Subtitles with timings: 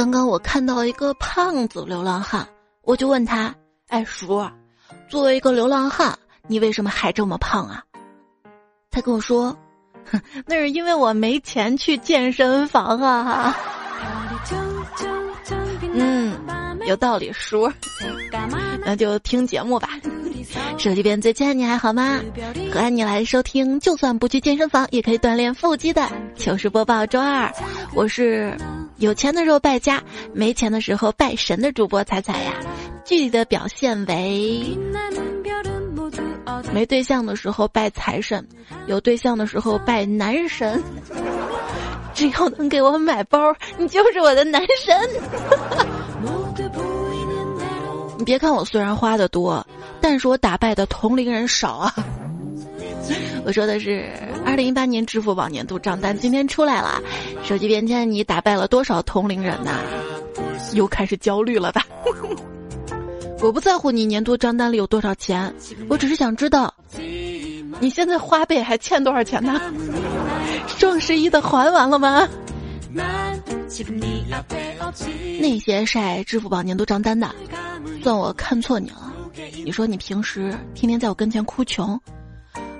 [0.00, 2.48] 刚刚我看到一个胖子流浪汉，
[2.84, 3.54] 我就问他
[3.88, 4.42] ：“哎，叔，
[5.10, 7.84] 作为一个流浪汉，你为什么还这么胖啊？”
[8.90, 9.54] 他跟我说
[10.10, 13.54] ：“哼，那是因为我没钱去健身房啊。”
[15.92, 16.34] 嗯，
[16.86, 17.70] 有道理，叔。
[18.82, 19.90] 那就听节目吧。
[20.78, 22.22] 手机边最亲爱的你还好吗？
[22.72, 27.52] 和爱你来收听，就算不去健身房也可以锻炼腹肌的糗事播报周二。
[27.92, 28.56] 我是
[29.00, 30.02] 有钱的时候败家，
[30.34, 32.52] 没钱的时候拜神的主播彩彩呀。
[33.02, 34.78] 具体的表现为：
[36.70, 38.46] 没对象的时候拜财神，
[38.86, 40.82] 有对象的时候拜男神。
[42.12, 43.38] 只要能给我买包，
[43.78, 44.94] 你就是我的男神。
[48.18, 49.66] 你别看我虽然花的多，
[49.98, 51.94] 但是我打败的同龄人少啊。
[53.44, 54.08] 我说的是
[54.44, 57.00] 二零一八年支付宝年度账单今天出来了，
[57.42, 59.80] 手机边签你打败了多少同龄人呐？
[60.74, 61.84] 又开始焦虑了吧？
[63.42, 65.52] 我不在乎你年度账单里有多少钱，
[65.88, 66.72] 我只是想知道，
[67.80, 69.60] 你现在花呗还欠多少钱呢？
[70.78, 72.28] 双十一的还完了吗？
[75.40, 77.34] 那些晒支付宝年度账单的，
[78.02, 79.12] 算我看错你了。
[79.64, 81.98] 你说你平时天天在我跟前哭穷，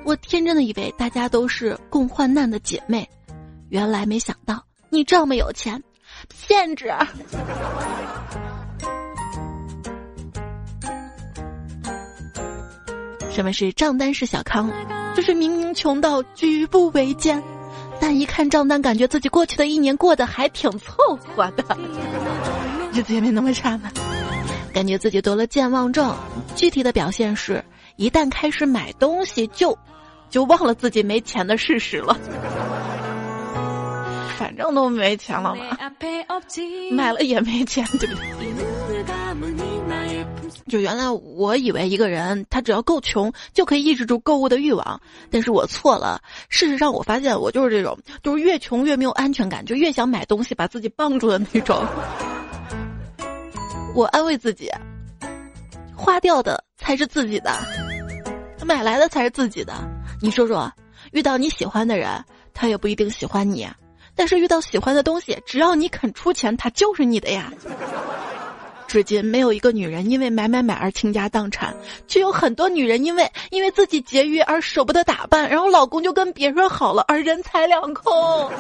[0.05, 3.09] 我天真的以为大家都是共患难的姐妹，
[3.69, 5.83] 原来没想到你这么有钱，
[6.29, 6.87] 骗子！
[13.31, 14.70] 什么是账单式小康？
[15.15, 17.42] 就是明明穷到举步维艰。
[18.01, 21.64] 但一看账单，感觉自己过去的一年过得还挺凑合的，
[22.92, 23.91] 日子也没那么差呢。
[24.73, 26.17] 感觉自己得了健忘症，
[26.57, 27.62] 具体的表现是，
[28.01, 29.77] 一旦开始买东西，就
[30.31, 32.17] 就忘了自己没钱的事实了。
[34.39, 35.67] 反正都没钱了嘛，
[36.92, 38.25] 买了也没钱，对不对？
[40.67, 44.98] 就原来我以为一个人他只要够穷就可以抑制住购物的欲望，
[45.30, 46.23] 但是我错了。
[46.48, 51.85] 事实上，我发现我就是这种，就是越穷越没有安全感，就越想买东西把自己绑住的那种。
[53.95, 54.70] 我安慰自己，
[55.95, 57.51] 花掉的才是自己的，
[58.65, 59.73] 买来的才是自己的。
[60.21, 60.71] 你说说，
[61.13, 62.09] 遇到你喜欢的人，
[62.53, 63.67] 他也不一定喜欢你；
[64.15, 67.53] 但是遇到喜欢的东西，只要你肯出钱，他就是你的呀。
[68.87, 71.73] 至今没有一个女人因为买买买而倾家荡产，
[72.09, 78.51] 却有很多女人因为因为自己节约而舍不得打扮，然后老公就跟别人好了，而人财两空。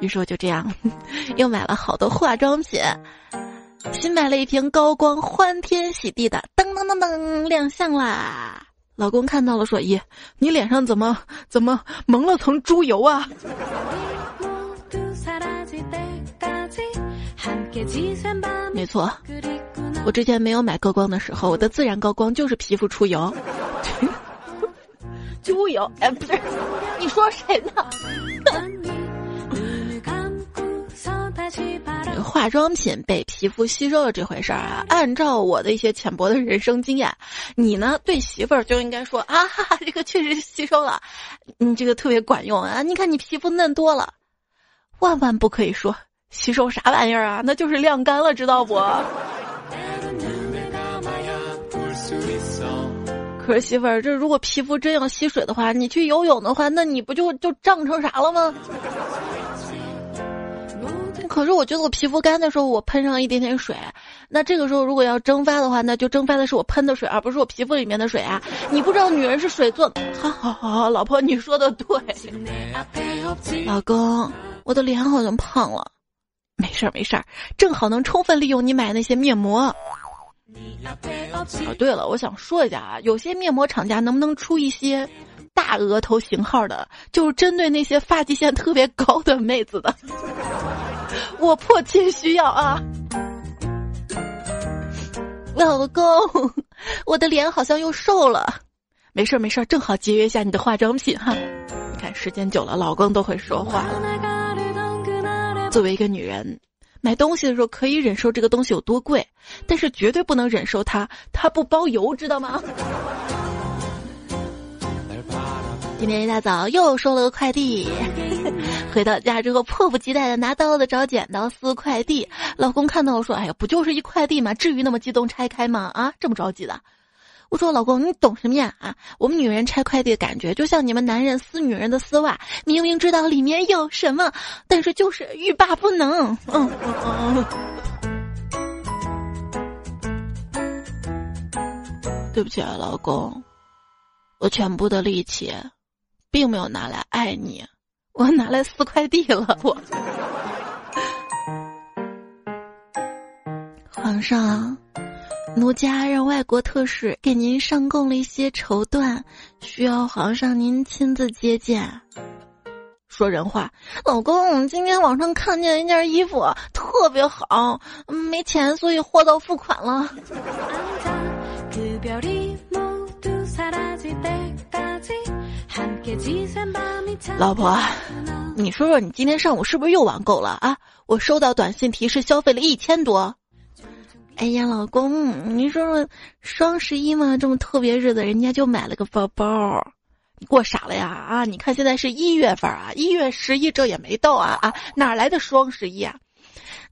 [0.00, 0.74] 于是我就这样，
[1.36, 2.80] 又买了好多化妆品，
[3.92, 8.62] 新买了一瓶高光欢天喜地的，噔噔噔噔亮相啦！
[8.94, 10.00] 老公看到了说：“咦，
[10.38, 13.28] 你脸上怎么怎么蒙了层猪油啊？”
[18.72, 19.10] 没错，
[20.04, 23.34] 我之前没有买高光的时候，我的自然高光就是皮肤出油。
[25.42, 25.90] 猪油？
[26.00, 26.38] 哎，不是，
[26.98, 27.86] 你说谁呢？
[32.26, 37.10] 化妆品被皮肤吸收了这回事儿啊，按照我的一些浅薄的人生经验，
[37.54, 41.00] 你呢对媳妇儿就应该说啊，哈哈， 这个确实吸收了，
[41.58, 44.12] 你这个特别管用啊，你看你皮肤嫩多了，
[44.98, 45.94] 万万不可以说。
[46.30, 47.40] 吸收啥玩意儿啊？
[47.44, 48.74] 那就是晾干了，知道不？
[53.38, 58.52] 可是媳妇儿，这如果皮肤真要吸水的话，你去游泳的话，那你不就就胀成啥了吗？
[61.36, 63.76] 可是我觉得我皮肤干的时候，我喷上一点点水，
[64.26, 68.40] 那这个时候如果要蒸发的话，那就蒸发的是我喷的水，而不是我皮肤里面的水啊！
[68.70, 71.86] 你不知道女人是水做的，好好好，老婆你说的对。
[73.66, 74.32] 老公，
[74.64, 75.84] 我的脸好像胖了。
[76.56, 77.24] 没事儿没事儿，
[77.58, 79.58] 正好能充分利用你买那些面膜。
[79.60, 79.76] 啊，
[81.76, 85.06] 对了，我想说一下啊，有些面膜厂家能不能出一些
[85.52, 89.94] 大额头型号的，就是针对那些发际线特别高的妹子的？
[91.38, 92.82] 我迫切需要啊！
[95.54, 96.04] 老公，
[97.06, 98.60] 我的脸好像又瘦了。
[99.12, 101.34] 没事儿没事儿，正好节约一下你的化妆品哈。
[101.34, 104.00] 你看时间久了，老公都会说话了。
[105.70, 106.60] 作为一个女人，
[107.00, 109.26] 买东西的时候可以忍受这个东西有多贵，
[109.66, 112.62] 但是绝对不能忍受它它不包邮，知道吗？
[115.98, 117.88] 今天一大早又收了个快递，
[118.96, 122.26] 回到家之后迫不及待的拿刀子找剪刀撕快递。
[122.56, 124.54] 老公看到我说：“哎呀，不就是一快递吗？
[124.54, 125.90] 至于那么激动拆开吗？
[125.92, 126.80] 啊，这么着急的？”
[127.50, 128.74] 我说老公，你懂什么呀？
[128.78, 134.32] 啊，我们女人拆快递的感觉，就像你们男人撕女人的丝袜，明明知道里面有什么，
[134.66, 136.34] 但是就是欲罢不能。
[136.46, 136.72] 嗯嗯
[137.36, 137.44] 嗯。
[142.32, 143.44] 对不起啊，老公，
[144.38, 145.52] 我全部的力气，
[146.30, 147.62] 并没有拿来爱你，
[148.16, 149.58] 我拿来撕快递了。
[149.62, 149.76] 我，
[153.92, 154.76] 皇上。
[155.54, 159.18] 奴家让外国特使给您上供了一些绸缎，
[159.60, 161.90] 需要皇上您亲自接见。
[163.08, 163.70] 说人话，
[164.04, 170.10] 老公，今天网上看见一件衣服特别好，没钱，所以货到付款了。
[177.38, 177.76] 老婆，
[178.54, 180.76] 你说说，你今天上午是不是又网购了啊？
[181.06, 183.34] 我收到短信提示，消费了一千多。
[184.36, 186.08] 哎呀，老公，你说说
[186.40, 189.84] 双十一嘛，这么特别日子，人家就买了个包包，
[190.38, 191.08] 你过傻了呀？
[191.08, 196.14] 啊，你看现在是一月份啊，一月十一这也没到啊啊，哪来的双十一啊？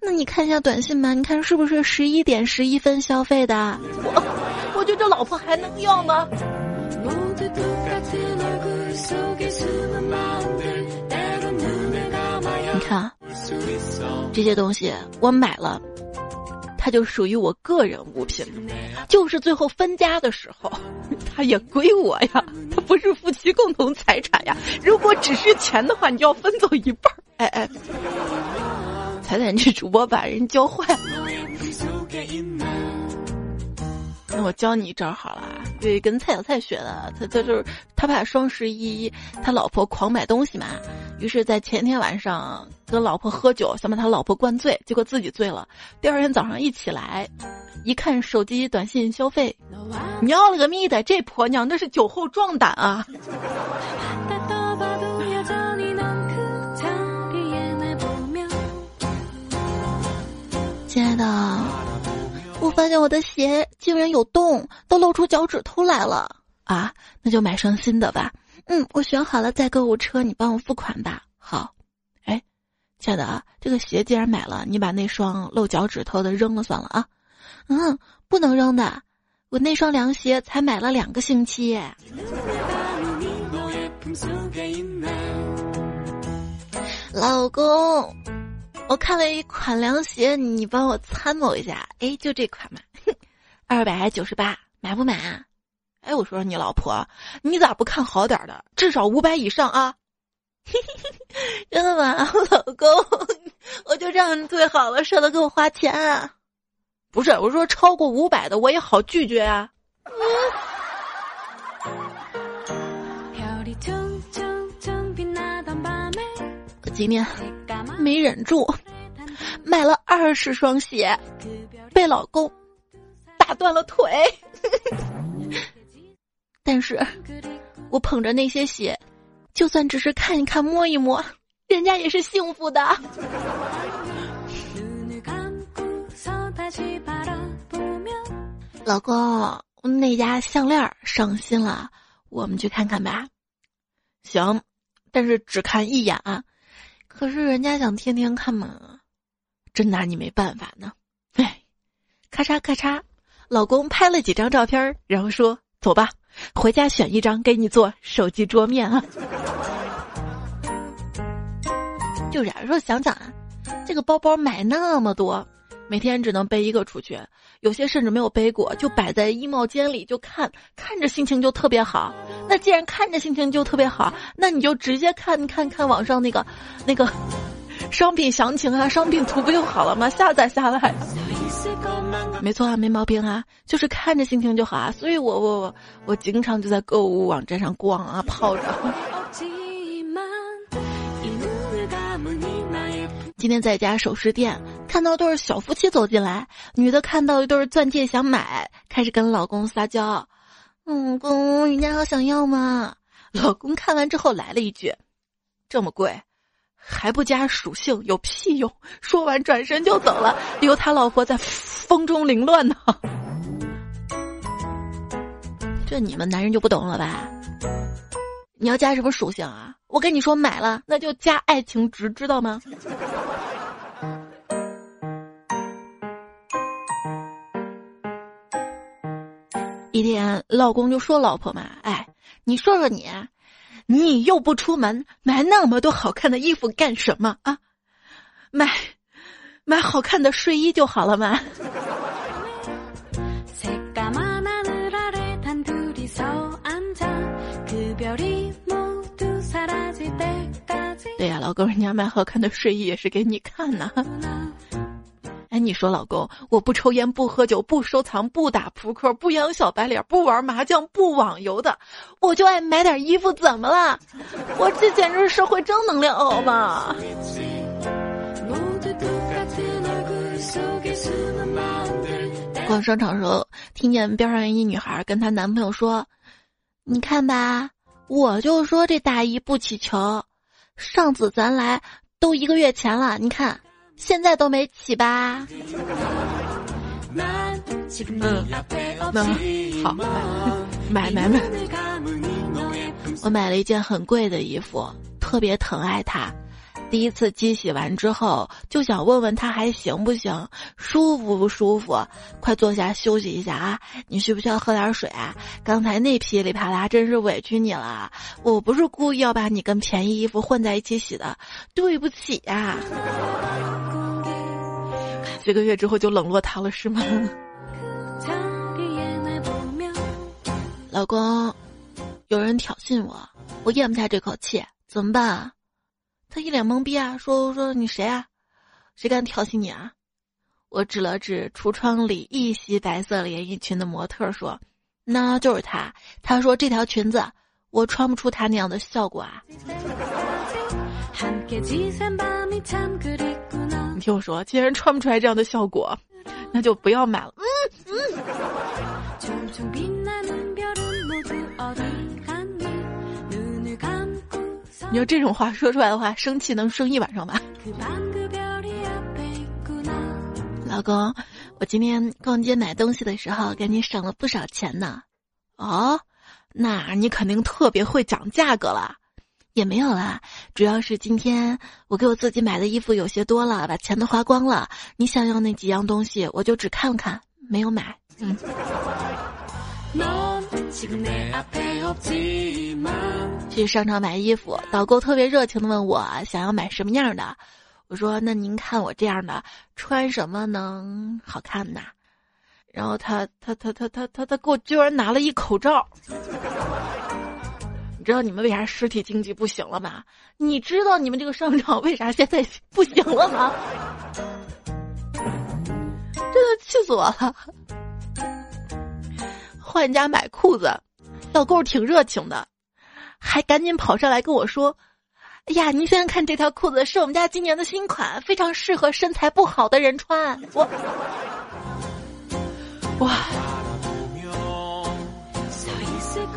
[0.00, 3.78] 那你看一下短信吧，你看是不是十一点十一分消费的？
[4.02, 6.26] 我我觉得这老婆还能要吗？
[14.34, 15.80] 这些东西，我买了。
[16.76, 18.44] 它就属于我个人物品，
[19.08, 20.70] 就是最后分家的时候，
[21.34, 22.44] 它也归我呀。
[22.70, 24.54] 它不是夫妻共同财产呀。
[24.82, 27.16] 如果只是钱的话，你就要分走一半儿。
[27.38, 27.68] 哎哎，
[29.22, 31.00] 彩彩这主播把人教坏了。
[34.36, 35.42] 那我教你一招好了，
[35.80, 37.12] 对，跟蔡小蔡学的。
[37.18, 37.64] 他他就是
[37.94, 40.66] 他怕双十一他老婆狂买东西嘛，
[41.20, 45.66] 于是，在前天晚上跟老婆喝酒，想把他老婆灌醉，结果自己醉了。
[46.00, 47.28] 第二天早上一起来，
[47.84, 49.56] 一看手机短信消费，
[50.20, 53.06] 尿了个咪的，这婆娘那是酒后壮胆啊！
[60.88, 61.93] 亲爱的。
[62.64, 66.34] 我发现我的鞋竟然有洞，都露出脚趾头来了
[66.64, 66.94] 啊！
[67.20, 68.32] 那就买双新的吧。
[68.64, 71.24] 嗯，我选好了，在购物车，你帮我付款吧。
[71.36, 71.74] 好，
[72.24, 72.42] 哎，
[72.98, 77.04] 亲爱的啊，这个鞋既然买了，你把那双露脚趾头的扔了算了啊。
[77.68, 79.02] 嗯，不能扔的，
[79.50, 81.78] 我那双凉鞋才买了两个星期。
[87.12, 88.33] 老公。
[88.86, 91.88] 我看了一款凉鞋，你帮我参谋一下。
[91.98, 92.80] 哎，就这款嘛，
[93.66, 95.42] 二百九十八，买不买啊？
[96.02, 97.04] 哎，我说你老婆，
[97.42, 98.64] 你咋不看好点的？
[98.76, 99.94] 至少五百以上啊！
[101.70, 102.88] 真的吗，老公？
[103.86, 106.32] 我就这样最好了，舍得给我花钱啊？
[107.10, 109.68] 不是，我说超过五百的我也好拒绝啊。
[116.82, 117.26] 我今天。
[117.98, 118.66] 没忍住，
[119.64, 121.18] 买了二十双鞋，
[121.92, 122.50] 被老公
[123.38, 124.10] 打断了腿。
[126.62, 126.98] 但是，
[127.90, 128.98] 我捧着那些鞋，
[129.52, 131.22] 就算只是看一看、摸一摸，
[131.68, 132.80] 人家也是幸福的。
[138.84, 141.90] 老公，那家项链上新了，
[142.30, 143.26] 我们去看看吧。
[144.22, 144.60] 行，
[145.10, 146.42] 但是只看一眼啊。
[147.16, 148.98] 可是人家想天天看嘛，
[149.72, 150.92] 真拿你没办法呢。
[151.34, 151.62] 哎，
[152.30, 153.00] 咔嚓咔嚓，
[153.48, 156.10] 老公拍了几张照片，然后说：“走吧，
[156.54, 159.02] 回家选一张给你做手机桌面啊。”
[162.32, 163.32] 就是啊，说想想啊，
[163.86, 165.46] 这个包包买那么多，
[165.88, 167.18] 每天只能背一个出去，
[167.60, 172.14] 有些甚至没有背过，就摆在衣帽间里就看，看着心情就特别好。
[172.48, 176.44] 那既然看着心情就特别好，那你就直接看看看网上那个，
[176.86, 177.08] 那个
[177.90, 180.08] 商品详情啊，商品图不就好了吗？
[180.08, 180.94] 下载下来，
[182.40, 184.90] 没错啊，没毛病啊，就是看着心情就好啊。
[184.90, 185.74] 所以我我我
[186.06, 188.62] 我经常就在购物网站上逛啊，泡着。
[193.44, 194.58] 今天在家首饰店
[194.88, 200.26] 看到对小夫妻走进来，女的看到一对钻戒想买，开始跟老公撒娇。
[200.84, 202.94] 老公，人家好想要吗？
[203.32, 204.90] 老公看完之后来了一句
[205.68, 206.18] ：“这么贵，
[206.74, 208.72] 还不加属性，有屁用！”
[209.02, 212.74] 说完转身就走了，留他老婆在风中凌乱呢。
[215.86, 217.28] 这你们男人就不懂了吧？
[218.64, 219.74] 你要加什么属性啊？
[219.88, 222.62] 我跟你说，买了那就加爱情值，知道吗？
[229.92, 232.08] 一天，老公就说老婆嘛，哎，
[232.44, 233.06] 你说说你，
[233.84, 237.58] 你又不出门，买那么多好看的衣服干什么啊？
[238.50, 238.70] 买，
[239.66, 241.38] 买好看的睡衣就好了嘛。
[251.44, 253.90] 老公，人家买好看的睡衣也是给你看呢。
[255.50, 261.78] 哎，你说，老公，我不抽烟，不喝酒，不收藏，不打扑克，不养小白脸，不玩麻将，不网游的，
[262.20, 263.98] 我就爱买点衣服，怎么了？
[264.56, 266.96] 我这简直是社会正能量，好吗？
[272.66, 276.06] 逛商场时候，听见边上一女孩跟她男朋友说
[276.84, 277.68] ：“你看吧，
[278.06, 280.24] 我就说这大衣不起球。”
[280.76, 281.80] 上次咱来
[282.18, 283.58] 都一个月前了，你看
[283.96, 285.46] 现在都没起吧？
[288.20, 288.44] 嗯，
[289.12, 289.22] 那
[289.82, 289.94] 好，
[290.90, 291.40] 买买买！
[293.22, 294.84] 我买了一件很贵的衣服，
[295.20, 296.32] 特别疼爱它。
[296.94, 300.46] 第一次机洗完之后，就想问问他还行不行，
[300.76, 301.98] 舒服不舒服？
[302.38, 303.80] 快坐下休息一下啊！
[304.06, 305.34] 你需不需要喝点水啊？
[305.64, 308.12] 刚才那噼里啪啦真是委屈你了，
[308.44, 311.36] 我不是故意要把你跟便宜衣服混在一起洗的，
[311.74, 312.76] 对不起呀。
[315.42, 317.02] 几个月之后就冷落他了是吗？
[320.92, 321.52] 老公，
[322.28, 323.16] 有人挑衅我，
[323.64, 325.50] 我咽不下这口气，怎么办？
[326.34, 328.26] 他一脸懵逼啊，说说你谁啊？
[328.96, 329.92] 谁敢挑衅你啊？
[330.68, 334.60] 我指了指橱窗里一袭白色连衣裙的模特，说
[335.06, 337.24] ：“那就是他。”他说：“这条裙子
[337.70, 339.44] 我穿不出他那样的效果啊。”
[343.94, 345.96] 你听我说，既然穿不出来这样的效果，
[346.50, 347.32] 那就不要买了。
[347.36, 347.44] 嗯
[350.26, 350.43] 嗯。
[354.94, 357.40] 你要这种话说出来的话，生气能生一晚上吧？
[360.68, 361.12] 老公，
[361.58, 365.02] 我今天逛街买东西的时候给你省了不少钱呢。
[365.56, 365.98] 哦，
[366.52, 368.94] 那你肯定特别会讲价格了。
[369.54, 370.20] 也没有啦，
[370.54, 371.58] 主要是今天
[371.88, 374.68] 我给我自己买的衣服有些多了，把钱都花光了。
[374.96, 377.20] 你想要那几样东西，我就只看看，
[377.50, 377.98] 没有买。
[378.20, 378.36] 嗯。
[383.50, 387.36] 去商场买衣服，导购特别热情的问我想要买什么样的。
[387.88, 389.42] 我说：“那您看我这样的
[389.76, 391.80] 穿什么能好看呢？”
[392.72, 395.86] 然后他他他他他他他给我居然拿了一口罩。
[397.98, 400.02] 你知道你们为啥实体经济不行了吗？
[400.36, 403.52] 你知道你们这个商场为啥现在不行了吗？
[405.12, 407.34] 真的气死我了！
[409.60, 410.70] 换家买裤子，
[411.34, 412.46] 导购挺热情的，
[413.18, 414.76] 还赶紧跑上来跟我说
[415.46, 420.62] ：“哎呀，您先看这条裤子，是我们家今年的新款，非常适合身材不好的人穿。”我，
[423.00, 423.10] 哇！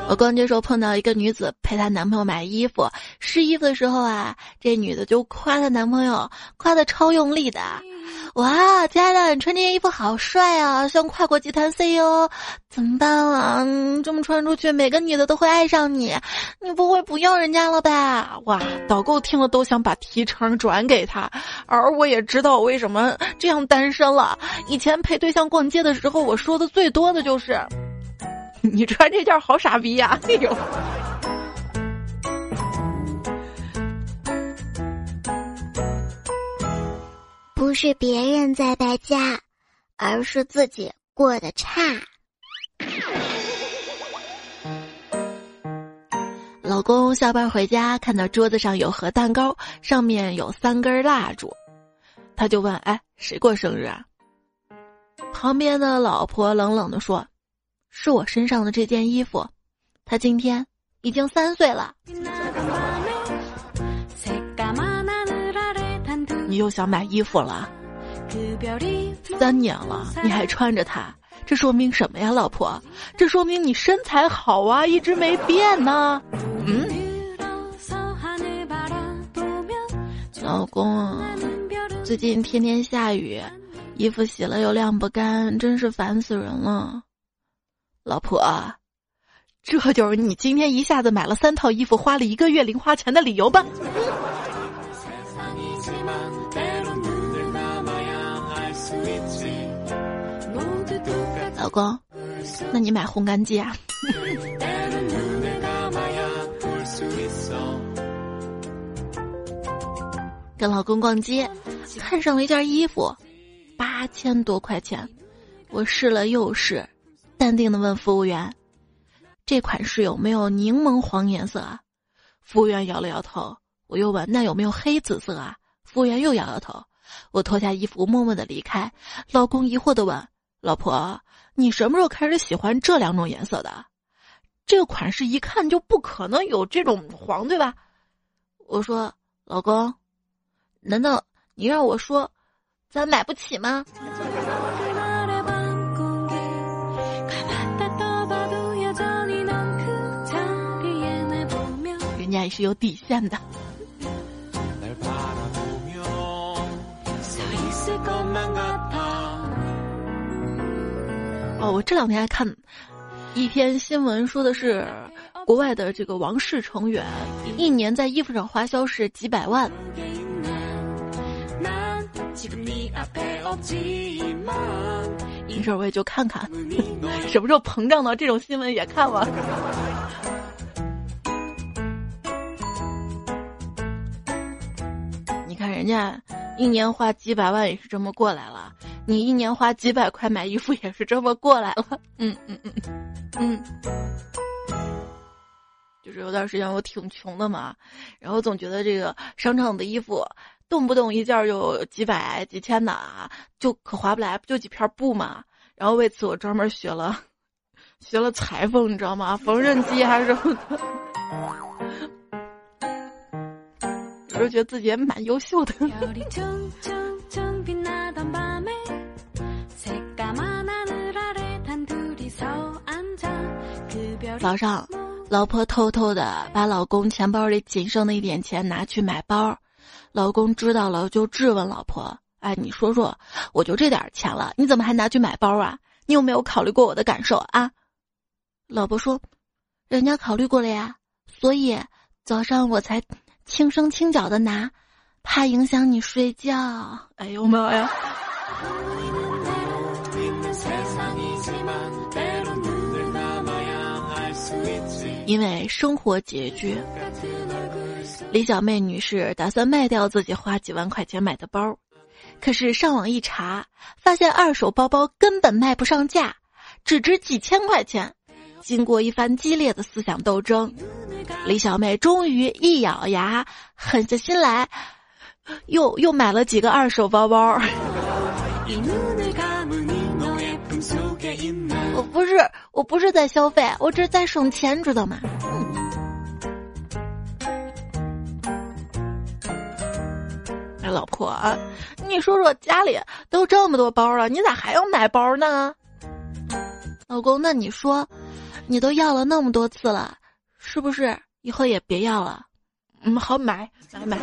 [0.10, 2.89] 我逛街时候碰到一个女子陪她男朋友买衣服，
[3.20, 6.27] 试衣服的时候啊，这女的就夸她男朋友，
[6.58, 7.62] 夸的超用力的。
[8.36, 12.30] 哇，亲爱的，你穿这件衣服好帅啊，像跨国集团 CEO，
[12.70, 13.66] 怎么办啊？
[14.04, 16.14] 这么穿出去，每个女的都会爱上你，
[16.62, 18.40] 你不会不要人家了吧？
[18.46, 21.30] 哇，导购听了都想把提成转给他，
[21.66, 24.38] 而我也知道为什么这样单身了。
[24.68, 27.60] 以前陪对象逛街的时候，我说的最多的就是，
[28.62, 30.20] 你穿这件好傻逼呀！
[30.28, 30.56] 哎呦。
[37.58, 39.42] 不是别人在败家，
[39.96, 41.82] 而是自己过得差。
[46.62, 51.52] 老公下班回家，看到桌子上有盒蛋糕，上面有三根蜡烛，
[52.36, 54.06] 他就问：“哎，谁过生日啊？”
[55.34, 57.28] 旁边的老婆冷冷的说
[57.90, 59.44] ：“是我身上的这件衣服，
[60.06, 60.64] 他今天
[61.02, 61.96] 已经三岁了。”
[66.48, 67.70] 你又想买衣服了？
[69.38, 71.13] 三年了，你还穿着它，
[71.46, 72.82] 这说明什么呀，老婆？
[73.18, 76.22] 这说明你身材好啊，一直没变呢。
[76.66, 76.88] 嗯，
[80.42, 81.18] 老公，
[82.04, 83.42] 最近天天下雨，
[83.96, 87.04] 衣服洗了又晾不干，真是烦死人了。
[88.04, 88.42] 老婆，
[89.63, 93.66] 这就是你今天一下子买了三套衣服，花了一个月零花钱的理由吧？
[101.68, 102.00] 老公，
[102.72, 103.76] 那你买烘干机啊？
[110.58, 111.52] 跟老公逛街，
[112.00, 113.14] 看上了一件衣服，
[113.78, 115.10] 八千多块钱，
[115.70, 116.88] 我试了又试，
[117.38, 118.56] 淡定的问服务员
[119.46, 121.82] ：“这款式有没有柠檬黄颜色啊？”
[122.42, 123.58] 服务员摇了摇头。
[123.88, 126.82] 我又问：“那有没有黑紫色啊？”服务员又摇摇头。
[127.32, 128.90] 我脱下衣服，默默的离开。
[129.32, 130.26] 老公疑惑的问
[130.62, 131.20] ：“老婆，
[131.60, 133.84] 你什么时候开始喜欢这两种颜色的？
[134.68, 137.74] 这个款式一看就不可能有这种黄，对吧？”
[138.68, 139.12] 我说
[139.44, 139.92] ：“老公。”
[140.80, 141.24] 难道
[141.56, 142.32] 你让我说，
[142.92, 143.84] 咱买不起吗？
[152.20, 153.38] 人家也是有底线的。
[161.60, 162.48] 哦，我这两天还看
[163.34, 164.88] 一篇新闻，说的是
[165.46, 167.04] 国外的这个王室成员
[167.58, 169.70] 一年在衣服上花销是几百万。
[175.48, 176.50] 没事，我也就看看，
[177.28, 179.28] 什么时候膨胀到这种新闻也看了。
[185.48, 186.22] 你看人家
[186.58, 188.74] 一年花几百万也是这么过来了，
[189.08, 191.86] 你一年花几百块买衣服也是这么过来了。
[192.18, 192.74] 嗯嗯嗯
[193.40, 193.64] 嗯，
[196.04, 197.74] 就是有段时间我挺穷的嘛，
[198.20, 200.24] 然后总觉得这个商场的衣服。
[200.70, 205.42] 动不动一件就几百几千的啊，就可划不来，不就几片布嘛。
[205.76, 207.18] 然后为此我专门学了，
[208.02, 209.38] 学了裁缝，你知道吗？
[209.38, 210.78] 缝纫机还是什么的。
[214.32, 215.74] 有时候觉得自己也蛮优秀的。
[224.48, 224.88] 早上，
[225.30, 229.54] 老婆偷偷的把老公钱包里仅剩的一点钱拿去买包。
[230.13, 233.20] 老公知道了就质问老婆：“哎，你说说，
[233.51, 235.78] 我就这点钱了，你怎么还拿去买包啊？
[236.06, 237.69] 你有没有考虑过我的感受啊？”
[238.69, 239.19] 老婆说
[239.89, 240.95] ：“人家考虑过了呀，
[241.28, 241.78] 所以
[242.24, 243.04] 早上我才
[243.45, 244.72] 轻声轻脚的拿，
[245.24, 246.58] 怕影响你睡觉。”
[247.17, 247.91] 哎呦妈呀！
[255.28, 256.78] 因为生活拮据。
[258.32, 261.78] 李小妹女士打算卖掉自己花几万块钱买的包，
[262.42, 263.66] 可是上网一查，
[263.98, 266.34] 发现二手包包根本卖不上价，
[266.86, 268.13] 只值几千块钱。
[268.62, 270.74] 经过一番激烈的思想斗争，
[271.46, 274.68] 李小妹终于一咬牙，狠下心来，
[275.66, 277.62] 又又买了几个二手包包。
[282.78, 285.18] 我不是在消费，我这是在省钱，知道吗？
[290.84, 291.36] 哎老婆，
[292.08, 293.00] 你说说家里
[293.32, 295.74] 都这么多包了，你咋还要买包呢？
[297.08, 298.08] 老公，那你说，
[298.68, 300.16] 你都要了那么多次了，
[300.60, 302.46] 是不是以后也别要了？
[303.02, 304.20] 嗯，好买买买。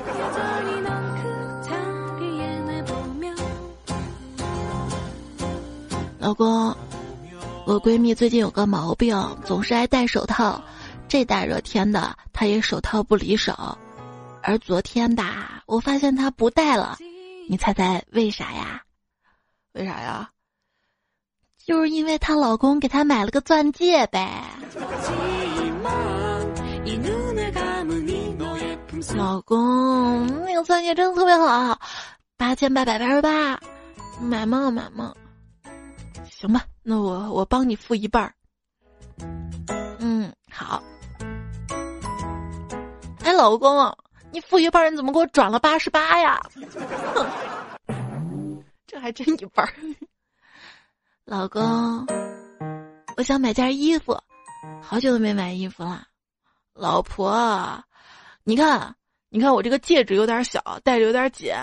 [6.20, 6.74] 老公，
[7.66, 10.62] 我闺蜜最近有个毛病，总是爱戴手套，
[11.08, 13.54] 这大热天的，她也手套不离手。
[14.42, 16.98] 而昨天吧，我发现她不戴了，
[17.48, 18.82] 你猜猜为啥呀？
[19.72, 20.28] 为啥呀？
[21.64, 24.44] 就是因为她老公给她买了个钻戒呗。
[29.16, 31.80] 老公，那个钻戒真的特别好，
[32.36, 33.58] 八千八百八十八，
[34.20, 34.70] 买吗？
[34.70, 35.14] 买吗？
[36.34, 38.34] 行吧，那我我帮你付一半儿。
[40.00, 40.82] 嗯，好。
[43.24, 43.96] 哎，老公。
[44.32, 46.40] 你付一半，你怎么给我转了八十八呀？
[48.84, 49.72] 这还真一半儿。
[51.24, 51.62] 老公，
[53.16, 54.20] 我想买件衣服，
[54.82, 56.08] 好久都没买衣服了。
[56.72, 57.80] 老婆，
[58.42, 58.96] 你看，
[59.28, 61.54] 你看我这个戒指有点小，戴着有点紧，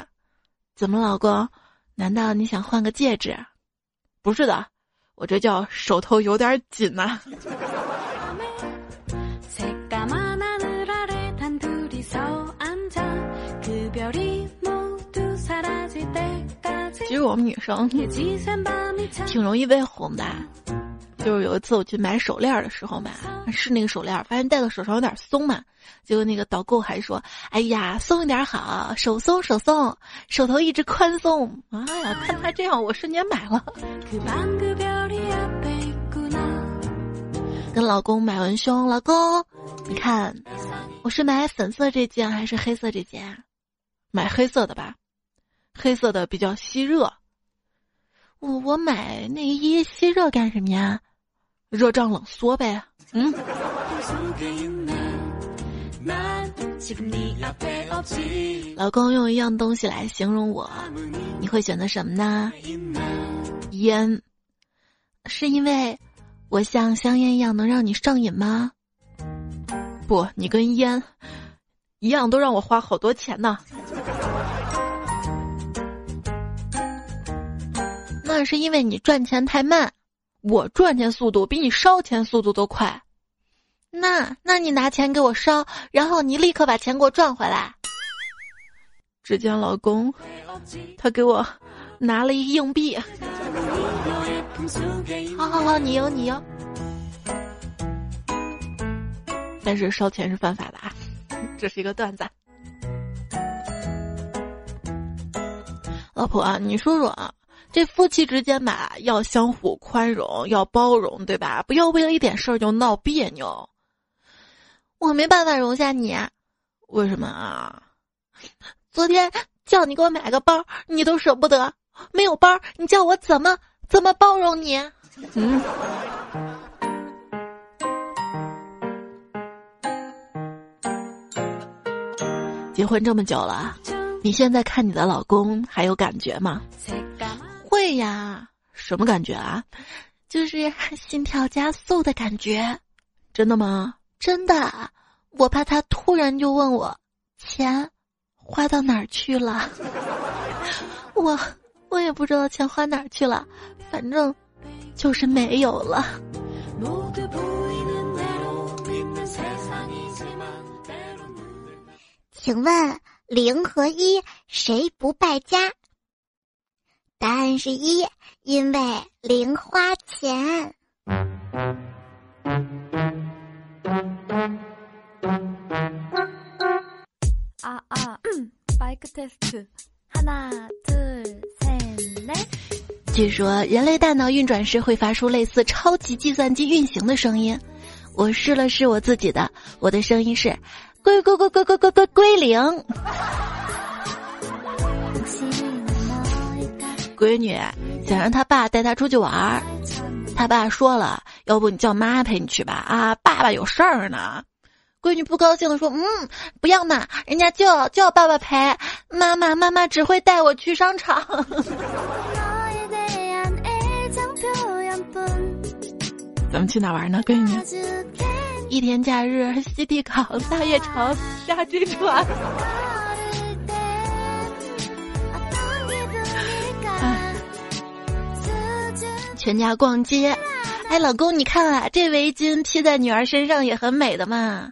[0.74, 1.50] 怎么，老公？
[1.96, 3.38] 难道你想换个戒指？
[4.22, 4.66] 不是的，
[5.16, 7.20] 我这叫手头有点紧呐。
[16.94, 20.24] 其实我们女生挺容易被哄的，
[21.24, 23.12] 就是有一次我去买手链的时候嘛，
[23.52, 25.64] 试那个手链，发现戴到手上有点松嘛，
[26.04, 29.96] 结果那个导购还说：“哎呀，松一点好，手松手松，
[30.30, 33.64] 手头一直宽松。”哎呀，看他这样，我瞬间买了。
[37.74, 39.46] 跟老公买文胸，老公，
[39.88, 40.36] 你看，
[41.04, 43.44] 我是买粉色这件还是黑色这件？
[44.12, 44.96] 买黑色的吧，
[45.74, 47.14] 黑色的比较吸热。
[48.40, 51.00] 我我买内衣吸热干什么呀？
[51.72, 52.84] 热胀冷缩呗。
[53.14, 53.34] 嗯。
[58.76, 60.70] 老公用一样东西来形容我，
[61.40, 62.52] 你会选择什么呢？
[63.72, 64.22] 烟，
[65.28, 65.98] 是因为
[66.50, 68.72] 我像香烟一样能让你上瘾吗？
[70.10, 71.02] 不，你跟烟
[72.00, 73.58] 一样，都让我花好多钱呢。
[78.26, 79.94] 那是因为你赚钱太慢，
[80.42, 83.02] 我赚钱速度比你烧钱速度都快。
[83.92, 87.74] 那，那你拿钱给我烧，然后你立刻把钱给我赚回来。
[89.24, 90.12] 只见老公，
[90.98, 91.46] 他给我
[92.00, 92.98] 拿了一硬币。
[95.38, 96.44] 好好好，你赢你赢。
[99.64, 100.92] 但是烧钱是犯法的啊，
[101.58, 102.26] 这是一个段子。
[106.16, 107.32] 老婆啊，你说说啊，
[107.72, 111.64] 这夫妻之间吧，要相互宽容，要包容，对吧？
[111.66, 113.70] 不要为了一点事儿就闹别扭。
[115.00, 116.16] 我没办法容下你，
[116.90, 117.82] 为什么啊？
[118.92, 119.32] 昨天
[119.66, 121.74] 叫你给我买个包，你都舍不得。
[122.12, 123.58] 没有包，你叫我怎么
[123.88, 124.78] 怎么包容你？
[125.34, 125.62] 嗯。
[132.74, 133.78] 结婚这么久了，
[134.24, 136.62] 你现在看你的老公还有感觉吗？
[137.72, 139.64] 会呀，什么感觉啊？
[140.28, 142.78] 就是心跳加速的感觉，
[143.34, 143.96] 真的吗？
[144.20, 144.92] 真的，
[145.30, 146.94] 我怕他突然就问我
[147.38, 147.90] 钱
[148.36, 149.70] 花到哪儿去了，
[151.16, 151.40] 我
[151.88, 153.48] 我也不知道钱花哪儿去了，
[153.90, 154.36] 反正
[154.94, 156.06] 就是没有了。
[162.34, 165.72] 请问零和一谁不败家？
[167.22, 168.04] 答案是一，
[168.42, 168.80] 因为
[169.22, 170.74] 零花钱。
[177.62, 179.68] 啊啊，嗯麦克 test，
[180.10, 180.50] 哈那
[180.84, 180.96] 特
[181.60, 181.78] 森
[182.26, 182.34] 嘞。
[183.14, 187.60] 据说人类大脑运转时会发出类似超级计算机运行的声音，
[188.16, 190.58] 我试了试我自己的，我的声音是，
[191.04, 192.84] 归归归归归归归归零。
[197.22, 197.56] 闺女
[198.08, 199.62] 想让他爸带她出去玩儿，
[200.36, 202.74] 他爸说了，要不你叫妈陪你去吧？
[202.74, 204.42] 啊，爸爸有事儿呢。
[205.04, 206.02] 闺女不高兴的说：“嗯，
[206.60, 208.76] 不要嘛，人家就要就要爸爸陪，
[209.12, 211.24] 妈妈妈妈只会带我去商场。
[216.52, 217.56] 咱们去哪玩呢，闺女？
[218.68, 222.26] 一天假日，西堤港、大悦城、沙之船。
[229.42, 230.38] 全家逛街，
[230.88, 234.70] 哎，老公，你看啊，这围巾披在女儿身上也很美的嘛。”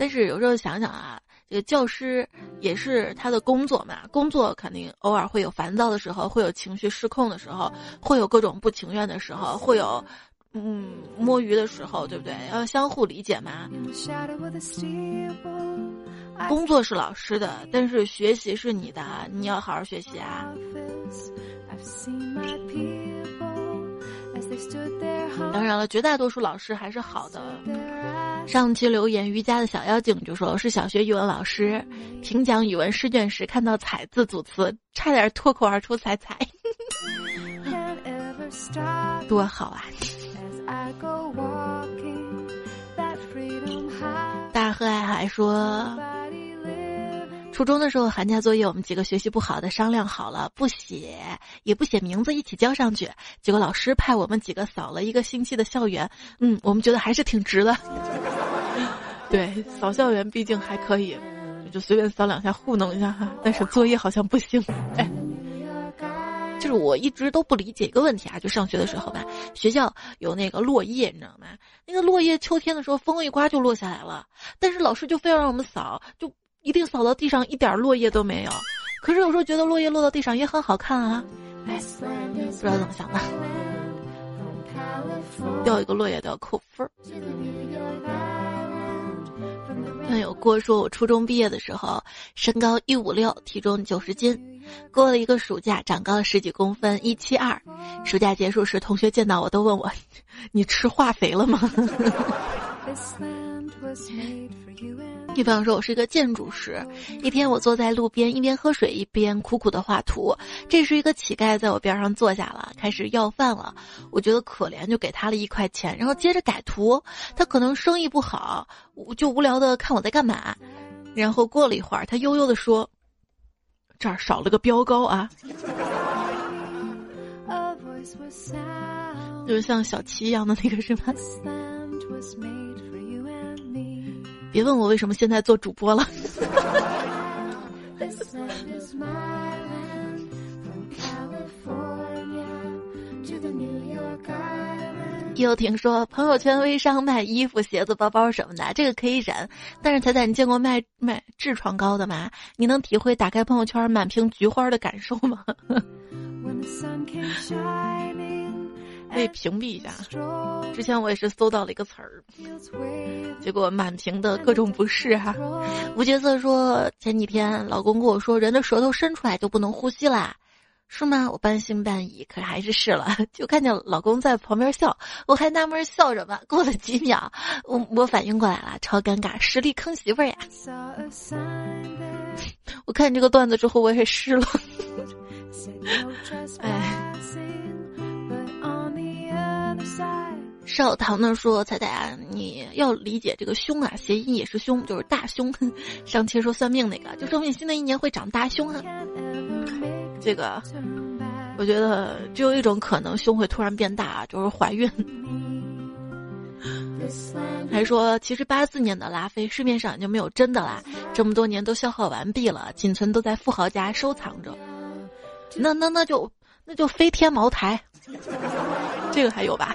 [0.00, 2.26] 但是有时候想想啊，这个教师
[2.60, 10.02] 也是他的工作嘛，工作肯定偶尔会有烦躁的时候，会有情绪失控的时候，会有各种不情愿的时候，会有
[10.54, 12.34] 嗯摸鱼的时候，对不对？
[12.50, 13.68] 要相互理解嘛。
[16.48, 20.50] 工作是老师的，但是学习是你的，你要好好学习啊。
[25.52, 27.40] 当然了，绝大多数老师还是好的。
[28.46, 31.84] 上期留言瑜伽的小妖精就说是小学语文老师，
[32.22, 36.36] 评讲语文试卷时看到“彩”字组词，差点脱口而出“彩彩”，
[39.28, 39.84] 多好啊！
[44.52, 45.96] 大河爱海说。
[47.60, 51.18] 初中的时候，寒假作业我们几个学习不好的商量好了，不写
[51.62, 53.06] 也不写名字，一起交上去。
[53.42, 57.76] 结果老师派我们几个扫了一个星期的校园， 嗯，我们觉得还是挺值的。
[59.28, 61.14] 对，扫校园毕竟还可以，
[61.70, 63.30] 就随便扫两下糊弄一下哈。
[63.44, 64.58] 但是作业好像不行。
[64.96, 65.06] 哎，
[66.58, 71.48] 就是我一直都不理解一个问题啊，就上学的时候吧，学校有那个落叶，你知道吗？
[71.86, 74.26] 那个落叶秋天的时候风一刮就落下来了，
[74.58, 76.32] 但是老师就非要让我们扫，就。
[76.62, 78.50] 一定扫到地上一点落叶都没有，
[79.02, 81.24] 可是有时候觉得落叶落到地上也很好看啊！
[81.64, 83.20] 不知道怎么想的，
[85.64, 86.90] 掉一个落叶都要扣分儿。
[90.08, 92.02] 那有郭说，我初中毕业的时候，
[92.34, 94.60] 身高一五六，体重九十斤，
[94.92, 97.60] 过了一个暑假，长高了十几公分，一七二。
[98.04, 99.90] 暑假结束时，同学见到我都问我
[100.50, 101.60] ：“你吃化肥了吗？”
[105.34, 106.84] 比方说，我是一个建筑师。
[107.22, 110.34] 一天，我坐在路边，一边喝水，一边苦苦的画图。
[110.68, 113.74] 这时，一个乞丐在我边上坐下了，开始要饭了。
[114.10, 117.02] 我觉得可怜，就给他了一块钱，然后接着改图。
[117.36, 118.66] 他可能生意不好，
[119.16, 120.54] 就无聊的看我在干嘛。
[121.14, 122.88] 然后过了一会儿，他悠悠的说
[123.98, 125.28] ：“这儿少了个标高啊。
[129.46, 131.02] 就是像小七一样的那个是吗？
[134.52, 136.06] 别问我为什么现在做主播了。
[145.36, 149.48] 又听说朋友圈微商卖衣服、鞋子、包包什么的，这个可以忍。
[149.80, 152.30] 但是彩彩，你见过卖卖痔疮膏的吗？
[152.56, 155.42] 你能体会打开朋友圈满屏菊花的感受吗？
[159.14, 159.90] 被屏蔽一下。
[160.74, 162.22] 之前我也是搜到了一个词儿，
[163.40, 165.34] 结果满屏的各种不适哈。
[165.96, 170.34] 吴角色说前几天老公跟我说，人的舌头伸出来就不能呼吸啦。
[170.92, 171.30] 是吗？
[171.30, 173.16] 我半信半疑，可是还是试了。
[173.32, 176.36] 就看见老公在旁边笑，我还纳闷笑什么。
[176.48, 177.30] 过了几秒，
[177.62, 180.34] 我我反应过来了，超尴尬，实力坑媳妇儿呀！
[182.86, 184.44] 我看这个段子之后，我也湿了。
[186.58, 186.99] 哎，
[190.70, 195.52] 少糖的说：“彩彩，你要理解这个胸啊，谐音也是胸，就是大胸。
[196.06, 198.82] 上期说算命那个，就说明新的一年会长大胸啊。”
[200.20, 200.62] 这个，
[201.58, 204.88] 我觉得只有一种可能，胸会突然变大，就是怀孕。
[207.72, 214.56] 还说，其实八四年的拉菲市面上已经没有真的啦，这么多年都消耗完毕了，仅存都在富豪家收藏着。
[215.56, 216.30] 那那那就
[216.64, 217.80] 那就飞天茅台，
[219.10, 219.74] 这个还有吧？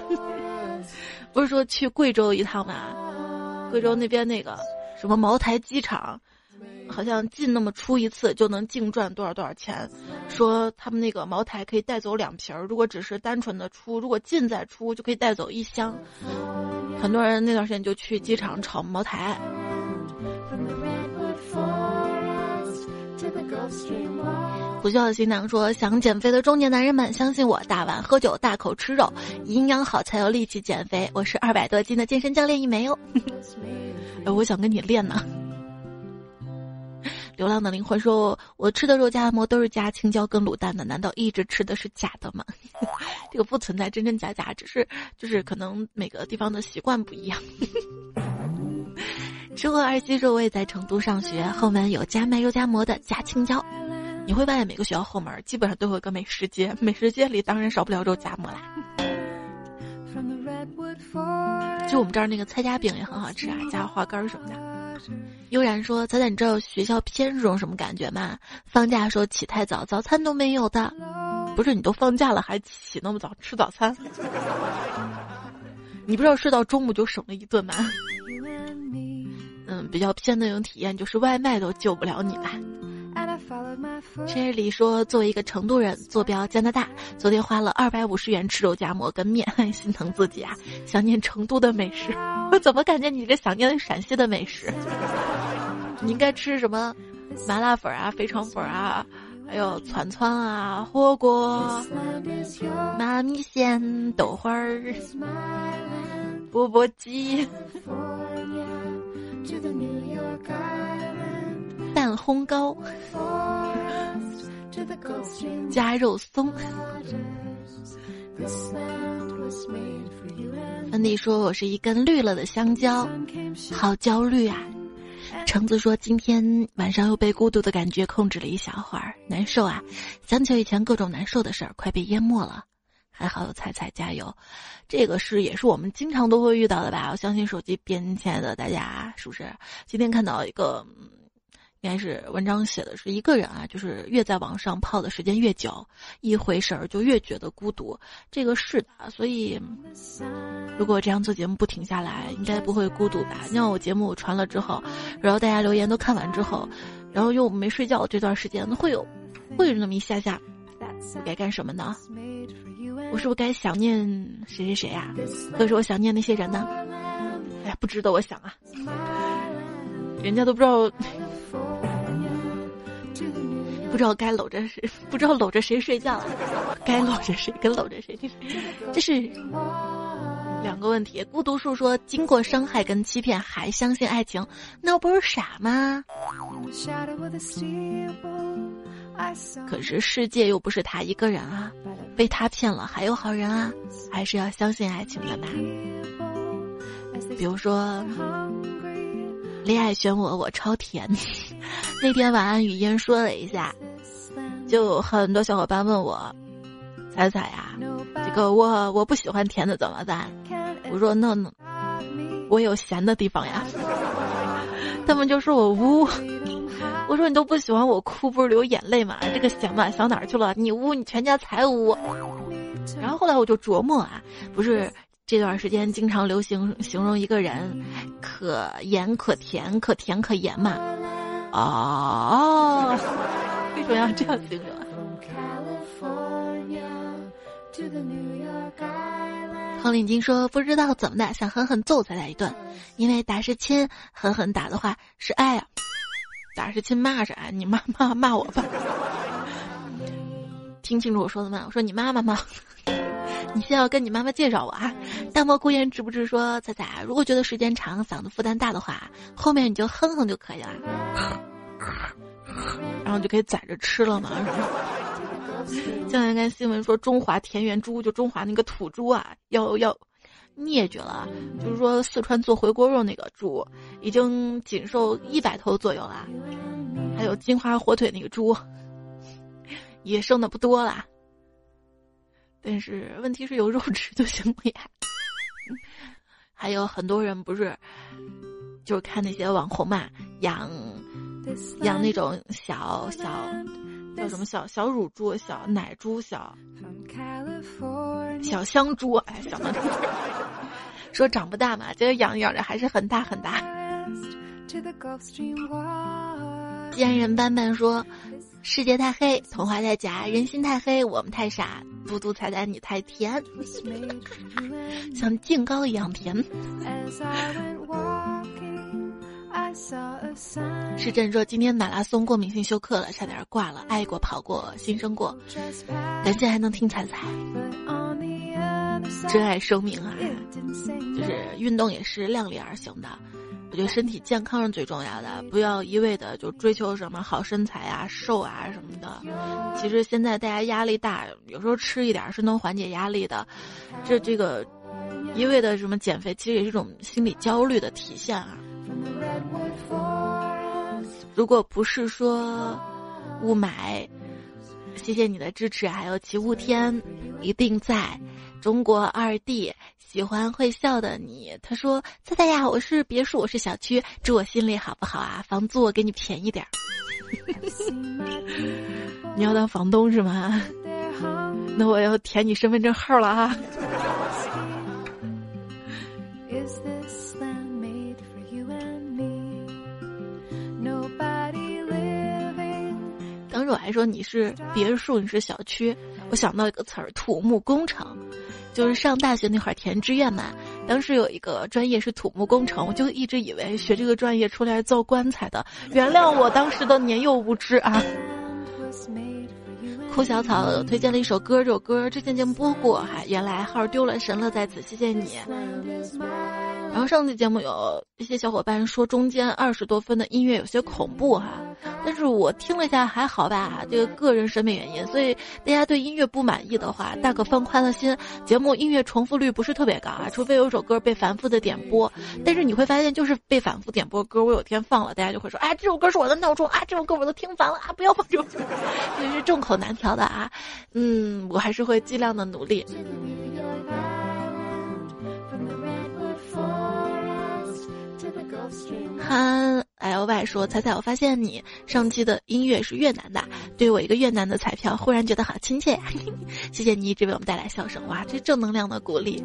[1.36, 3.68] 不是说去贵州一趟吗？
[3.70, 4.58] 贵州那边那个
[4.98, 6.18] 什么茅台机场。
[6.88, 9.90] 好像进那么出一次就能净赚多少多少钱，
[10.28, 15.92] 说他们那个茅台可以带走两瓶儿，如果只是单纯的出，如果进再出就可以带走一箱。
[17.02, 19.36] 很多人那段时间就去机场炒茅台。
[24.86, 29.12] 不需要新娘说想减肥的中年男人们，相信我，大碗喝酒，大口吃肉，
[29.44, 31.10] 营养好才有力气减肥。
[31.12, 32.96] 我是二百多斤的健身教练一枚哦。
[34.24, 35.20] 哎，我想跟你练呢。
[37.36, 42.44] 流浪的灵魂说：“我吃的肉夹馍都是加青椒跟卤蛋的，难道一直吃的是假的吗？
[43.32, 44.86] 这个不存在真真假假，只是
[45.18, 47.36] 就是可能每个地方的习惯不一样。
[49.56, 53.60] ”吃货二七说：“我也在成都上学，后门有家卖肉夹馍的，加青椒。
[54.26, 58.60] 你会发现每个学校后门基本上都有个美食街，美食街里当然少不了肉夹馍啦。
[61.88, 64.56] 就我们这儿那个菜夹饼也很好吃啊，加花干什么的。”
[65.50, 68.36] 悠然说：“彩彩，你知道学校偏是种什么感觉吗？
[68.64, 70.92] 放假时候起太早，早餐都没有的。
[71.54, 73.96] 不是你都放假了还起那么早吃早餐？
[76.04, 77.74] 你不知道睡到中午就省了一顿吗？
[79.68, 82.52] 嗯，比较偏的那种体验就是外卖都救不了你吧。”
[84.26, 86.88] 这里说：“作为一个成都人，坐标加拿大，
[87.18, 90.56] 昨天花了二百五十元吃肉夹馍跟面， 心疼自己啊！
[90.86, 92.12] 想念成都的美食，
[92.52, 94.72] 我怎么感觉你这想念陕西的美食？
[96.00, 96.94] 你应该吃什么
[97.46, 99.06] 麻辣粉啊、肥肠粉啊，
[99.46, 101.84] 还有串串啊、火锅、
[102.98, 104.82] 麻米线、豆花儿、
[106.50, 107.46] 钵钵鸡。
[111.96, 112.76] ”蛋烘糕，
[115.70, 116.52] 加肉松。
[120.92, 123.08] 安迪说：“我是一根绿了的香蕉，
[123.72, 124.62] 好焦虑啊。”
[125.46, 129.82] 橙子说：“今天晚上又被孤独的感觉控制了一小会儿，难受啊！
[130.26, 132.62] 想起以前各种难受的事儿，快被淹没了。
[133.10, 134.36] 还好有彩彩加油，
[134.86, 137.08] 这个是也是我们经常都会遇到的吧？
[137.10, 139.50] 我相信手机边亲爱的大家是不是？
[139.86, 140.86] 今天看到一个。”
[141.86, 145.86] 应该是文章写的是一个人啊，就是越在网上泡的时间越久，
[146.20, 147.96] 一回神儿就越觉得孤独。
[148.28, 149.60] 这个是的，所以
[150.76, 153.42] 如果这样做节目不停下来，应该不会孤独吧？
[153.52, 154.82] 像我节目传了之后，
[155.20, 156.68] 然后大家留言都看完之后，
[157.12, 159.06] 然后又没睡觉这段时间，会有
[159.56, 160.40] 会有那么一下下，
[161.14, 161.94] 我该干什么呢？
[163.12, 164.04] 我是不是该想念
[164.48, 165.14] 谁谁谁啊？
[165.56, 166.66] 可是我想念那些人呢？
[167.62, 168.52] 哎呀，不值得我想啊！
[170.20, 170.90] 人家都不知道。
[173.90, 176.20] 不知道该搂着谁， 不知道搂着谁睡觉，
[176.84, 178.18] 该搂着谁跟搂着谁，
[178.92, 179.20] 这是
[180.62, 181.24] 两个问题。
[181.24, 184.44] 孤独树说：“经过伤害跟欺骗还相信爱情，
[184.80, 186.04] 那不是傻吗？”
[189.68, 191.70] 可是世界又不是他一个人啊，
[192.16, 193.72] 被他骗了还有好人啊，
[194.12, 195.48] 还是要相信爱情的吧。
[197.38, 198.04] 比如说。
[199.66, 201.10] 恋爱选我，我超甜。
[202.00, 203.74] 那天晚安语音说了一下，
[204.68, 206.32] 就很多小伙伴问我
[207.12, 207.74] ：“彩彩呀，
[208.14, 210.30] 这个我我不喜欢甜的怎么办？”
[210.92, 211.36] 我说：“那
[212.48, 213.66] 我有咸的地方呀。
[215.04, 216.08] ”他们就说我污。
[217.08, 219.16] 我说：“你都不喜欢我哭，不是流眼泪吗？
[219.34, 220.54] 这个咸嘛，想哪儿去了？
[220.56, 221.96] 你污，你全家才污。”
[223.02, 224.22] 然后后来我就琢磨啊，
[224.54, 224.88] 不是
[225.26, 227.84] 这段时间经常流行形容一个人
[228.22, 230.78] 可盐可甜，可甜可盐嘛？
[231.52, 232.96] 哦，
[233.74, 234.68] 为什么要这样形容？
[239.82, 242.54] 黄领巾说：“不知道怎么的，想狠狠揍咱俩一顿，
[242.96, 245.66] 因为打是亲，狠狠打的话是爱啊，
[246.54, 247.50] 打是亲骂是爱？
[247.50, 248.64] 你骂骂骂我吧。
[250.82, 251.64] 听清楚我说的吗？
[251.66, 252.38] 我说你妈妈吗？
[253.56, 254.94] 你先要跟你妈妈介绍我啊。
[255.32, 260.68] 大漠孤烟直不直说，彩彩，如果觉得时间长，嗓子负担大的话，后面你就哼哼就可以了，
[263.02, 264.30] 然后就可以宰着吃了嘛。”
[266.08, 269.96] 前两天新闻说，中华田园猪就中华那个土猪啊，要要
[270.54, 271.26] 灭绝了。
[271.58, 273.66] 就是说，四川做回锅肉那个猪，
[274.00, 276.28] 已经仅售一百头左右了。
[277.16, 278.54] 还有金华火腿那个猪，
[280.04, 281.04] 也剩的不多了。
[282.66, 284.80] 但是问题是有肉吃就行了呀。
[286.52, 287.76] 还有很多人不是，
[288.84, 290.08] 就是看那些网红嘛，
[290.40, 290.68] 养
[291.82, 293.24] 养那种小小。
[294.16, 296.56] 叫什么小小乳猪、小奶猪、小
[298.42, 299.12] 小香猪？
[299.26, 299.80] 哎，小到这，
[301.12, 303.60] 说长不大嘛，结果养养着还是很大很大。
[306.92, 308.02] 奸人斑斑说
[308.68, 311.80] ：“世界太黑，童话太假，人心太黑，我们太傻。
[312.04, 313.40] 嘟嘟彩彩你太甜，
[315.14, 316.34] 像净糕一样甜。
[320.98, 323.84] ”是真说今天马拉松过敏性休克了，差点挂了。
[323.88, 325.36] 爱过跑过新生过，
[326.24, 327.18] 感谢还能听彩彩，
[329.28, 330.12] 珍爱生命啊！
[331.16, 333.08] 就是运动也是量力而行的，
[333.76, 339.20] 我觉得身体健康是最重要的，不要一味的就追求什么好身材啊、瘦啊什么的。
[339.78, 343.46] 其实现在大家压力大，有时候吃一点是能缓解压力的。
[344.02, 344.66] 这这个
[345.34, 348.56] 一味的什么减肥，其实也是一种心理焦虑的体现啊。
[351.34, 352.80] 如果不是说
[353.42, 354.08] 雾霾，
[354.94, 356.98] 谢谢你的支持，还有齐雾天，
[357.42, 358.18] 一定在
[358.62, 359.70] 中国二弟
[360.16, 361.52] 喜欢会笑的你。
[361.60, 365.44] 他说：“猜猜呀，我是别墅，我是小区，住我心里好不好啊？
[365.46, 366.68] 房租我给你便宜点儿。
[369.36, 370.58] 你要当房东是吗？
[371.76, 373.54] 那我要填你身份证号了啊。”
[383.50, 385.94] 当时我还说你是别墅，你是小区，
[386.30, 388.16] 我想到一个词儿“土木工程”，
[388.76, 390.52] 就是上大学那会儿填志愿嘛，
[390.86, 395.64] 当时有一个专业是土木工程，我就一直以为学这个专业出来造棺材的。
[395.92, 398.02] 原谅我当时的年幼无知啊！
[400.14, 405.38] 哭小草推荐了一首歌，这首歌之前节目播过，哈原来号丢了神乐，在此谢谢你。
[406.96, 411.60] 然后上次节目有一些小伙伴说中间二十多分的音乐有些恐怖哈，
[412.06, 418.16] 但是我听了一下还好吧，这个个人审美原因，所以大家对音乐不满意的话，大可放宽了心。
[418.46, 422.10] 节目音乐重复率不是特别高啊，除非有首歌被反复的点播，
[422.46, 428.58] 但是你会发现就是被反复点播歌，我有天放了，大家就会说，哎，这首歌是我的闹钟啊，这首歌我都听烦了啊，不要放这首歌，
[429.20, 430.50] 因为是众口难调的啊，
[430.94, 432.86] 嗯，我还是会尽量的努力。
[439.18, 443.42] 憨 L Y 说：“彩彩，我发现你上期的音乐是越南的，
[443.76, 446.02] 对我一个越南的彩票，忽然觉得好亲切呀！
[446.72, 449.44] 谢谢你一直为我们带来笑声，哇，这正能量的鼓励。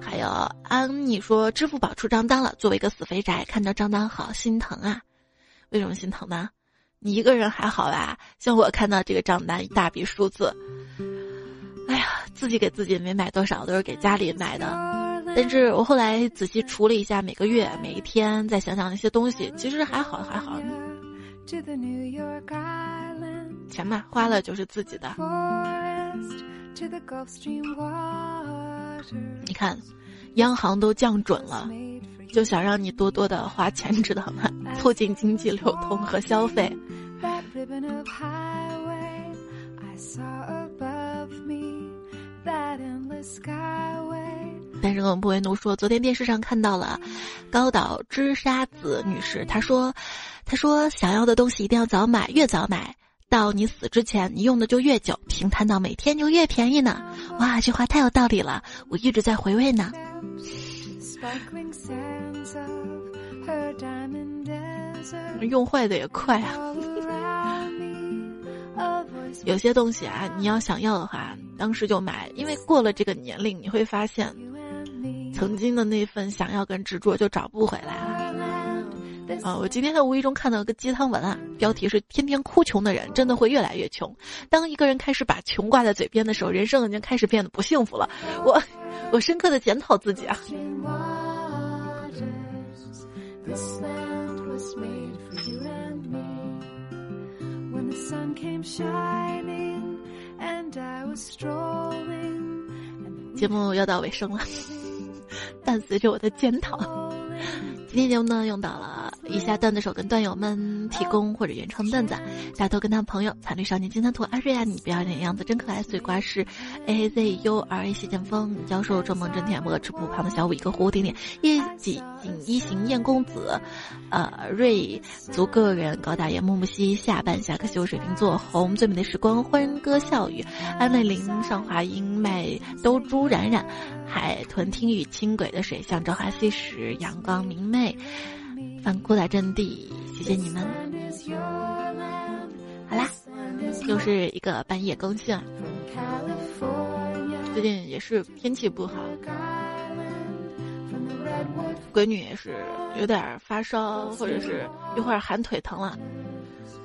[0.00, 0.28] 还有
[0.64, 5.00] 安妮说，支付宝出账单了，作为一个死肥宅，看到账单好心疼啊！
[5.70, 6.48] 为什么心疼呢？
[6.98, 8.18] 你一个人还好吧？
[8.38, 10.54] 像我看到这个账单一大笔数字，
[11.88, 15.00] 哎呀，自己给自己没买多少，都是给家里买的。”
[15.34, 20.60] 但是我后来仔细除了一下每个月每一天，再想想那些东西，其实还好还好。
[23.68, 25.08] 钱嘛，花了就是自己的。
[29.46, 29.78] 你看，
[30.34, 31.68] 央行都降准了，
[32.32, 34.50] 就想让你多多的花钱，知道吗？
[34.78, 36.76] 促进经济流通和消费。
[44.82, 46.98] 单身狗不为奴说，昨天电视上看到了
[47.50, 49.92] 高岛之沙子女士，她说
[50.46, 52.94] ：“她说想要的东西一定要早买，越早买
[53.28, 57.02] 到你死之前，你用的就越久，平摊到每天就越便宜呢。
[57.38, 59.92] 哇，这话太有道理了，我一直在回味呢。
[65.42, 67.66] 用坏的也快啊！
[69.44, 74.34] 有些东西啊，你要想要的话，当时就买，因为过了这个年龄，你会发现，
[75.34, 78.20] 曾经的那份想要跟执着就找不回来了。
[79.44, 79.56] 啊！
[79.56, 84.12] 我今天在无意中看到一个鸡汤文啊，标题是“天天哭穷的人真的会越来越穷”。
[84.50, 88.10] 当一个人开始把穷挂在嘴边的时候，人生已经开始变得不幸福了。
[88.44, 88.60] 我，
[89.12, 90.36] 我深刻的检讨自己啊。
[103.36, 104.40] 节目要到尾声了，
[105.70, 106.76] 伴随着我的检讨。
[107.86, 112.14] 今天节目呢，用到了以下段子手跟段友们提供或者原创段子，
[112.56, 115.82] 大头跟他朋友惨绿少年金三图阿瑞啊，你表演的样子真可爱。
[115.82, 116.46] 碎瓜是
[116.86, 123.60] ，a z u r a，谢剑锋，教授周梦真甜不吃不胖的小五一个活点点业绩锦一行燕公子，
[124.10, 125.00] 呃瑞
[125.32, 130.44] 足个人高大爷木木西下半下课修水瓶座红最美的时光欢歌笑语
[130.78, 132.46] 安美林上华英麦
[132.82, 133.66] 兜朱冉冉。
[134.06, 137.96] 海豚听雨，轻轨的水向朝花夕拾，阳光明媚，
[138.82, 140.66] 反过来阵地，谢谢你们。
[142.88, 143.08] 好啦，
[143.86, 145.38] 又是一个半夜更新。
[147.52, 148.94] 最近也是天气不好，
[151.92, 152.54] 闺女也是
[152.98, 155.98] 有点发烧，或者是一会儿喊腿疼了，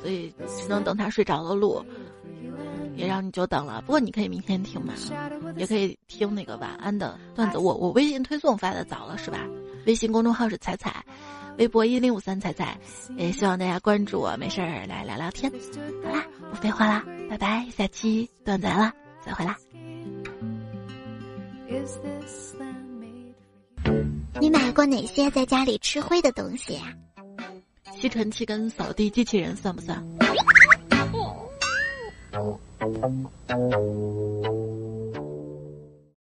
[0.01, 1.83] 所以只能等她睡着了录。
[2.95, 4.93] 也让你久等了，不过你可以明天听嘛，
[5.57, 7.57] 也可以听那个晚安的段子。
[7.57, 9.39] 我我微信推送发的早了是吧？
[9.85, 11.03] 微信公众号是彩彩，
[11.57, 12.77] 微博一零五三彩彩，
[13.17, 15.51] 也希望大家关注我，没事儿来聊聊天。
[16.03, 18.91] 好啦，不废话啦，拜拜，下期段子来了，
[19.23, 19.55] 再回来。
[24.39, 26.93] 你买过哪些在家里吃灰的东西呀？
[27.95, 30.03] 吸尘器跟扫地机器人算不算
[32.79, 34.94] Thank you.